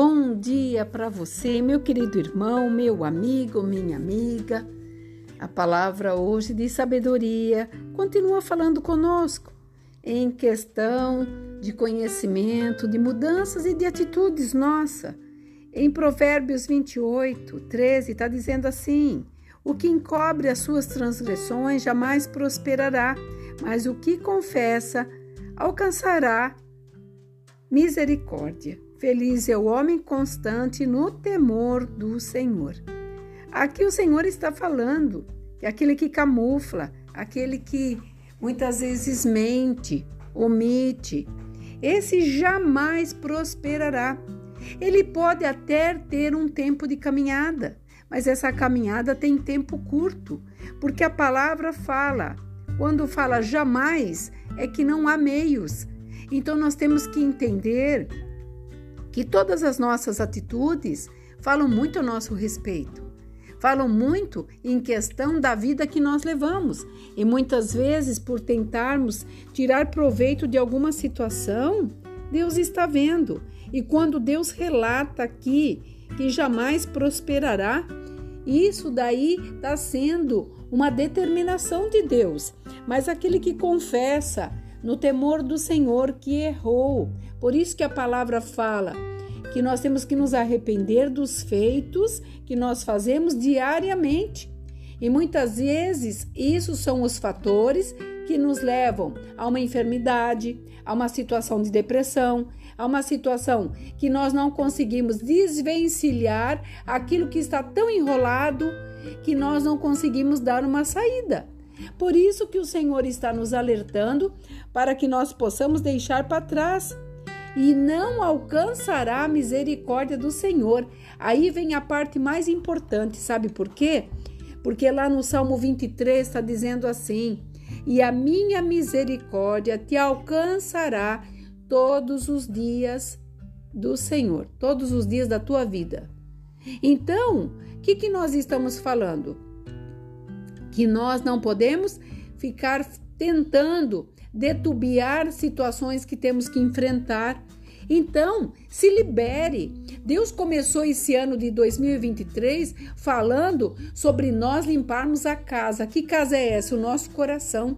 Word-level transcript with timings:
Bom 0.00 0.32
dia 0.32 0.86
para 0.86 1.08
você, 1.08 1.60
meu 1.60 1.80
querido 1.80 2.20
irmão, 2.20 2.70
meu 2.70 3.02
amigo, 3.02 3.64
minha 3.64 3.96
amiga. 3.96 4.64
A 5.40 5.48
palavra 5.48 6.14
hoje 6.14 6.54
de 6.54 6.68
sabedoria 6.68 7.68
continua 7.94 8.40
falando 8.40 8.80
conosco 8.80 9.52
em 10.00 10.30
questão 10.30 11.26
de 11.60 11.72
conhecimento, 11.72 12.86
de 12.86 12.96
mudanças 12.96 13.66
e 13.66 13.74
de 13.74 13.86
atitudes 13.86 14.54
nossa. 14.54 15.18
Em 15.72 15.90
Provérbios 15.90 16.64
28, 16.64 17.58
13, 17.62 18.12
está 18.12 18.28
dizendo 18.28 18.66
assim: 18.66 19.26
O 19.64 19.74
que 19.74 19.88
encobre 19.88 20.48
as 20.48 20.58
suas 20.60 20.86
transgressões 20.86 21.82
jamais 21.82 22.24
prosperará, 22.24 23.16
mas 23.60 23.84
o 23.84 23.96
que 23.96 24.16
confessa 24.16 25.08
alcançará 25.56 26.54
misericórdia. 27.68 28.86
Feliz 28.98 29.48
é 29.48 29.56
o 29.56 29.66
homem 29.66 29.96
constante 29.96 30.84
no 30.84 31.08
temor 31.08 31.86
do 31.86 32.18
Senhor. 32.18 32.74
Aqui 33.52 33.84
o 33.84 33.92
Senhor 33.92 34.24
está 34.24 34.50
falando 34.50 35.24
que 35.60 35.66
aquele 35.66 35.94
que 35.94 36.08
camufla, 36.08 36.92
aquele 37.14 37.58
que 37.58 37.96
muitas 38.40 38.80
vezes 38.80 39.24
mente, 39.24 40.04
omite, 40.34 41.28
esse 41.80 42.22
jamais 42.22 43.12
prosperará. 43.12 44.18
Ele 44.80 45.04
pode 45.04 45.44
até 45.44 45.94
ter 45.94 46.34
um 46.34 46.48
tempo 46.48 46.88
de 46.88 46.96
caminhada, 46.96 47.78
mas 48.10 48.26
essa 48.26 48.52
caminhada 48.52 49.14
tem 49.14 49.38
tempo 49.38 49.78
curto, 49.78 50.42
porque 50.80 51.04
a 51.04 51.10
palavra 51.10 51.72
fala, 51.72 52.34
quando 52.76 53.06
fala 53.06 53.42
jamais, 53.42 54.32
é 54.56 54.66
que 54.66 54.82
não 54.82 55.06
há 55.06 55.16
meios. 55.16 55.86
Então 56.32 56.56
nós 56.56 56.74
temos 56.74 57.06
que 57.06 57.22
entender 57.22 58.27
que 59.18 59.24
todas 59.24 59.64
as 59.64 59.80
nossas 59.80 60.20
atitudes 60.20 61.10
falam 61.40 61.66
muito 61.66 61.98
a 61.98 62.02
nosso 62.04 62.34
respeito. 62.34 63.02
Falam 63.58 63.88
muito 63.88 64.46
em 64.62 64.78
questão 64.78 65.40
da 65.40 65.56
vida 65.56 65.88
que 65.88 65.98
nós 65.98 66.22
levamos. 66.22 66.86
E 67.16 67.24
muitas 67.24 67.74
vezes, 67.74 68.16
por 68.16 68.38
tentarmos 68.38 69.26
tirar 69.52 69.90
proveito 69.90 70.46
de 70.46 70.56
alguma 70.56 70.92
situação, 70.92 71.90
Deus 72.30 72.56
está 72.56 72.86
vendo. 72.86 73.42
E 73.72 73.82
quando 73.82 74.20
Deus 74.20 74.52
relata 74.52 75.24
aqui 75.24 75.82
que 76.16 76.30
jamais 76.30 76.86
prosperará, 76.86 77.84
isso 78.46 78.88
daí 78.88 79.34
está 79.34 79.76
sendo 79.76 80.48
uma 80.70 80.90
determinação 80.90 81.90
de 81.90 82.02
Deus. 82.02 82.54
Mas 82.86 83.08
aquele 83.08 83.40
que 83.40 83.54
confessa 83.54 84.52
no 84.82 84.96
temor 84.96 85.42
do 85.42 85.58
Senhor 85.58 86.12
que 86.12 86.40
errou, 86.40 87.10
por 87.40 87.54
isso 87.54 87.76
que 87.76 87.82
a 87.82 87.88
palavra 87.88 88.40
fala 88.40 88.94
que 89.52 89.62
nós 89.62 89.80
temos 89.80 90.04
que 90.04 90.14
nos 90.14 90.34
arrepender 90.34 91.08
dos 91.08 91.42
feitos 91.42 92.20
que 92.44 92.54
nós 92.54 92.82
fazemos 92.82 93.38
diariamente. 93.38 94.52
E 95.00 95.08
muitas 95.08 95.56
vezes 95.56 96.26
isso 96.36 96.74
são 96.74 97.02
os 97.02 97.18
fatores 97.18 97.94
que 98.26 98.36
nos 98.36 98.60
levam 98.60 99.14
a 99.36 99.46
uma 99.46 99.60
enfermidade, 99.60 100.60
a 100.84 100.92
uma 100.92 101.08
situação 101.08 101.62
de 101.62 101.70
depressão, 101.70 102.48
a 102.76 102.84
uma 102.84 103.02
situação 103.02 103.72
que 103.96 104.10
nós 104.10 104.32
não 104.32 104.50
conseguimos 104.50 105.18
desvencilhar 105.18 106.62
aquilo 106.86 107.28
que 107.28 107.38
está 107.38 107.62
tão 107.62 107.88
enrolado 107.88 108.70
que 109.22 109.34
nós 109.34 109.64
não 109.64 109.78
conseguimos 109.78 110.40
dar 110.40 110.64
uma 110.64 110.84
saída. 110.84 111.48
Por 111.96 112.14
isso 112.16 112.46
que 112.46 112.58
o 112.58 112.64
Senhor 112.64 113.04
está 113.04 113.32
nos 113.32 113.52
alertando 113.52 114.32
para 114.72 114.94
que 114.94 115.08
nós 115.08 115.32
possamos 115.32 115.80
deixar 115.80 116.26
para 116.28 116.40
trás 116.40 116.96
e 117.56 117.74
não 117.74 118.22
alcançará 118.22 119.24
a 119.24 119.28
misericórdia 119.28 120.16
do 120.16 120.30
Senhor. 120.30 120.86
Aí 121.18 121.50
vem 121.50 121.74
a 121.74 121.80
parte 121.80 122.18
mais 122.18 122.48
importante, 122.48 123.16
sabe 123.16 123.48
por 123.48 123.68
quê? 123.68 124.04
Porque 124.62 124.90
lá 124.90 125.08
no 125.08 125.22
Salmo 125.22 125.56
23 125.56 126.26
está 126.26 126.40
dizendo 126.40 126.86
assim: 126.86 127.42
E 127.86 128.02
a 128.02 128.12
minha 128.12 128.62
misericórdia 128.62 129.78
te 129.78 129.96
alcançará 129.96 131.24
todos 131.68 132.28
os 132.28 132.46
dias 132.46 133.18
do 133.72 133.96
Senhor, 133.96 134.46
todos 134.58 134.92
os 134.92 135.06
dias 135.06 135.28
da 135.28 135.38
tua 135.38 135.64
vida. 135.64 136.08
Então, 136.82 137.52
o 137.76 137.80
que, 137.80 137.94
que 137.94 138.08
nós 138.08 138.34
estamos 138.34 138.78
falando? 138.78 139.47
Que 140.78 140.86
nós 140.86 141.22
não 141.22 141.40
podemos 141.40 141.98
ficar 142.36 142.88
tentando 143.18 144.08
detubiar 144.32 145.32
situações 145.32 146.04
que 146.04 146.14
temos 146.16 146.48
que 146.48 146.60
enfrentar. 146.60 147.44
Então, 147.90 148.52
se 148.68 148.88
libere. 148.88 149.74
Deus 150.04 150.30
começou 150.30 150.84
esse 150.84 151.16
ano 151.16 151.36
de 151.36 151.50
2023 151.50 152.76
falando 152.94 153.74
sobre 153.92 154.30
nós 154.30 154.66
limparmos 154.66 155.26
a 155.26 155.34
casa. 155.34 155.84
Que 155.84 156.00
casa 156.00 156.36
é 156.36 156.50
essa? 156.50 156.76
O 156.76 156.80
nosso 156.80 157.10
coração. 157.10 157.76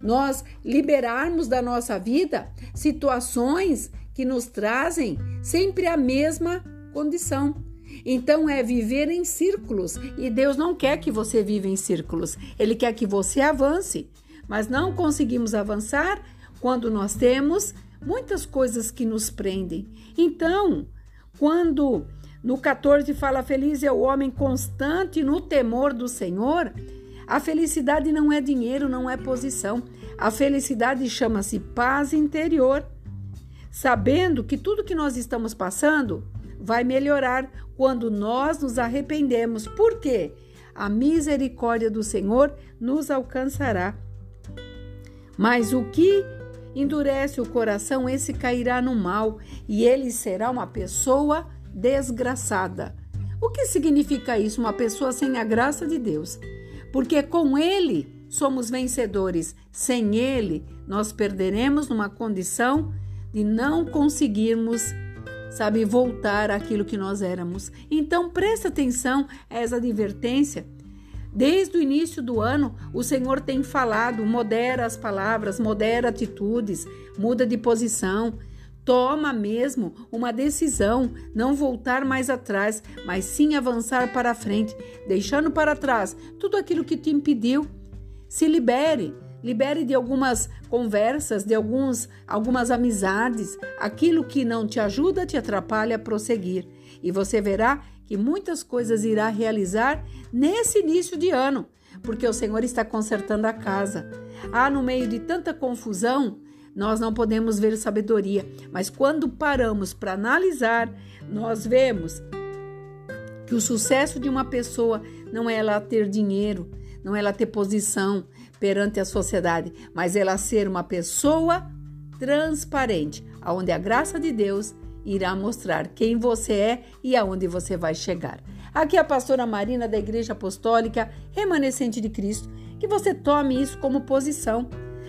Nós 0.00 0.42
liberarmos 0.64 1.46
da 1.46 1.60
nossa 1.60 1.98
vida 1.98 2.48
situações 2.74 3.90
que 4.14 4.24
nos 4.24 4.46
trazem 4.46 5.18
sempre 5.42 5.86
a 5.86 5.96
mesma 5.98 6.64
condição. 6.90 7.73
Então 8.04 8.48
é 8.48 8.62
viver 8.62 9.08
em 9.10 9.24
círculos 9.24 9.96
e 10.18 10.30
Deus 10.30 10.56
não 10.56 10.74
quer 10.74 10.96
que 10.98 11.10
você 11.10 11.42
viva 11.42 11.68
em 11.68 11.76
círculos. 11.76 12.36
Ele 12.58 12.74
quer 12.74 12.92
que 12.92 13.06
você 13.06 13.40
avance 13.40 14.08
mas 14.48 14.68
não 14.68 14.94
conseguimos 14.94 15.54
avançar 15.54 16.20
quando 16.60 16.90
nós 16.90 17.14
temos 17.14 17.74
muitas 18.04 18.44
coisas 18.44 18.90
que 18.90 19.04
nos 19.04 19.30
prendem. 19.30 19.88
Então, 20.16 20.86
quando 21.38 22.06
no 22.42 22.58
14 22.58 23.12
fala 23.14 23.42
feliz 23.42 23.82
é 23.82 23.90
o 23.90 24.00
homem 24.00 24.30
constante 24.30 25.22
no 25.22 25.40
temor 25.40 25.92
do 25.92 26.08
Senhor, 26.08 26.72
a 27.26 27.40
felicidade 27.40 28.12
não 28.12 28.32
é 28.32 28.40
dinheiro, 28.40 28.88
não 28.88 29.08
é 29.08 29.16
posição. 29.16 29.82
A 30.18 30.30
felicidade 30.30 31.08
chama-se 31.08 31.58
paz 31.58 32.12
interior, 32.12 32.86
sabendo 33.70 34.44
que 34.44 34.58
tudo 34.58 34.84
que 34.84 34.94
nós 34.94 35.16
estamos 35.16 35.54
passando 35.54 36.22
vai 36.64 36.82
melhorar 36.82 37.50
quando 37.76 38.10
nós 38.10 38.60
nos 38.60 38.78
arrependemos. 38.78 39.66
Por 39.66 40.00
quê? 40.00 40.32
A 40.74 40.88
misericórdia 40.88 41.90
do 41.90 42.02
Senhor 42.02 42.54
nos 42.80 43.10
alcançará. 43.10 43.94
Mas 45.36 45.72
o 45.72 45.84
que 45.84 46.24
endurece 46.74 47.40
o 47.40 47.48
coração, 47.48 48.08
esse 48.08 48.32
cairá 48.32 48.80
no 48.80 48.94
mal 48.94 49.38
e 49.68 49.84
ele 49.84 50.10
será 50.10 50.50
uma 50.50 50.66
pessoa 50.66 51.46
desgraçada. 51.72 52.94
O 53.40 53.50
que 53.50 53.66
significa 53.66 54.38
isso? 54.38 54.60
Uma 54.60 54.72
pessoa 54.72 55.12
sem 55.12 55.36
a 55.36 55.44
graça 55.44 55.86
de 55.86 55.98
Deus. 55.98 56.38
Porque 56.92 57.22
com 57.22 57.58
ele 57.58 58.26
somos 58.28 58.70
vencedores, 58.70 59.54
sem 59.70 60.16
ele 60.16 60.64
nós 60.86 61.12
perderemos 61.12 61.88
numa 61.88 62.08
condição 62.08 62.92
de 63.32 63.44
não 63.44 63.84
conseguirmos, 63.84 64.94
sabe, 65.56 65.84
voltar 65.84 66.50
àquilo 66.50 66.84
que 66.84 66.96
nós 66.96 67.22
éramos. 67.22 67.70
Então 67.90 68.30
preste 68.30 68.66
atenção 68.66 69.26
a 69.48 69.58
essa 69.58 69.76
advertência 69.76 70.66
Desde 71.34 71.76
o 71.76 71.82
início 71.82 72.22
do 72.22 72.40
ano, 72.40 72.76
o 72.92 73.02
Senhor 73.02 73.40
tem 73.40 73.64
falado: 73.64 74.24
modera 74.24 74.86
as 74.86 74.96
palavras, 74.96 75.58
modera 75.58 76.10
atitudes, 76.10 76.86
muda 77.18 77.44
de 77.44 77.58
posição. 77.58 78.38
Toma 78.84 79.32
mesmo 79.32 79.94
uma 80.12 80.30
decisão, 80.30 81.10
não 81.34 81.54
voltar 81.54 82.04
mais 82.04 82.28
atrás, 82.28 82.82
mas 83.06 83.24
sim 83.24 83.56
avançar 83.56 84.12
para 84.12 84.34
frente, 84.34 84.76
deixando 85.08 85.50
para 85.50 85.74
trás 85.74 86.14
tudo 86.38 86.56
aquilo 86.56 86.84
que 86.84 86.96
te 86.96 87.10
impediu. 87.10 87.66
Se 88.28 88.46
libere, 88.46 89.14
libere 89.44 89.84
de 89.84 89.92
algumas 89.92 90.48
conversas, 90.70 91.44
de 91.44 91.54
alguns, 91.54 92.08
algumas 92.26 92.70
amizades, 92.70 93.58
aquilo 93.78 94.24
que 94.24 94.42
não 94.42 94.66
te 94.66 94.80
ajuda, 94.80 95.26
te 95.26 95.36
atrapalha 95.36 95.96
a 95.96 95.98
prosseguir. 95.98 96.66
E 97.02 97.12
você 97.12 97.42
verá 97.42 97.84
que 98.06 98.16
muitas 98.16 98.62
coisas 98.62 99.04
irá 99.04 99.28
realizar 99.28 100.02
nesse 100.32 100.78
início 100.78 101.18
de 101.18 101.28
ano, 101.28 101.66
porque 102.02 102.26
o 102.26 102.32
Senhor 102.32 102.64
está 102.64 102.82
consertando 102.86 103.46
a 103.46 103.52
casa. 103.52 104.10
Ah, 104.50 104.70
no 104.70 104.82
meio 104.82 105.06
de 105.06 105.20
tanta 105.20 105.52
confusão, 105.52 106.38
nós 106.74 106.98
não 106.98 107.12
podemos 107.12 107.58
ver 107.58 107.76
sabedoria, 107.76 108.46
mas 108.72 108.88
quando 108.88 109.28
paramos 109.28 109.92
para 109.92 110.14
analisar, 110.14 110.90
nós 111.30 111.66
vemos 111.66 112.22
que 113.46 113.54
o 113.54 113.60
sucesso 113.60 114.18
de 114.18 114.28
uma 114.28 114.46
pessoa 114.46 115.02
não 115.30 115.48
é 115.50 115.56
ela 115.56 115.78
ter 115.80 116.08
dinheiro, 116.08 116.70
não 117.04 117.14
é 117.14 117.18
ela 117.18 117.32
ter 117.32 117.46
posição 117.46 118.24
perante 118.58 119.00
a 119.00 119.04
sociedade, 119.04 119.72
mas 119.94 120.16
ela 120.16 120.36
ser 120.36 120.68
uma 120.68 120.82
pessoa 120.82 121.66
transparente, 122.18 123.24
onde 123.46 123.72
a 123.72 123.78
graça 123.78 124.18
de 124.18 124.32
Deus 124.32 124.74
irá 125.04 125.34
mostrar 125.36 125.88
quem 125.88 126.16
você 126.18 126.52
é 126.52 126.82
e 127.02 127.14
aonde 127.14 127.46
você 127.46 127.76
vai 127.76 127.94
chegar. 127.94 128.40
Aqui 128.72 128.96
é 128.96 129.00
a 129.00 129.04
pastora 129.04 129.46
Marina 129.46 129.86
da 129.86 129.98
Igreja 129.98 130.32
Apostólica 130.32 131.10
Remanescente 131.32 132.00
de 132.00 132.08
Cristo, 132.08 132.48
que 132.78 132.88
você 132.88 133.14
tome 133.14 133.60
isso 133.60 133.78
como 133.78 134.00
posição, 134.00 134.68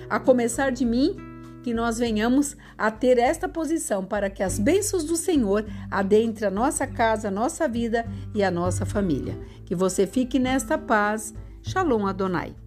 a 0.09 0.19
começar 0.19 0.71
de 0.71 0.85
mim, 0.85 1.15
que 1.63 1.73
nós 1.73 1.97
venhamos 1.97 2.55
a 2.77 2.91
ter 2.91 3.17
esta 3.17 3.49
posição 3.49 4.05
para 4.05 4.29
que 4.29 4.43
as 4.43 4.59
bênçãos 4.59 5.03
do 5.03 5.15
Senhor 5.15 5.65
adentrem 5.89 6.47
a 6.47 6.51
nossa 6.51 6.85
casa, 6.85 7.29
a 7.29 7.31
nossa 7.31 7.67
vida 7.67 8.05
e 8.35 8.43
a 8.43 8.51
nossa 8.51 8.85
família. 8.85 9.35
Que 9.65 9.73
você 9.73 10.05
fique 10.05 10.37
nesta 10.37 10.77
paz. 10.77 11.33
Shalom 11.63 12.05
Adonai. 12.05 12.64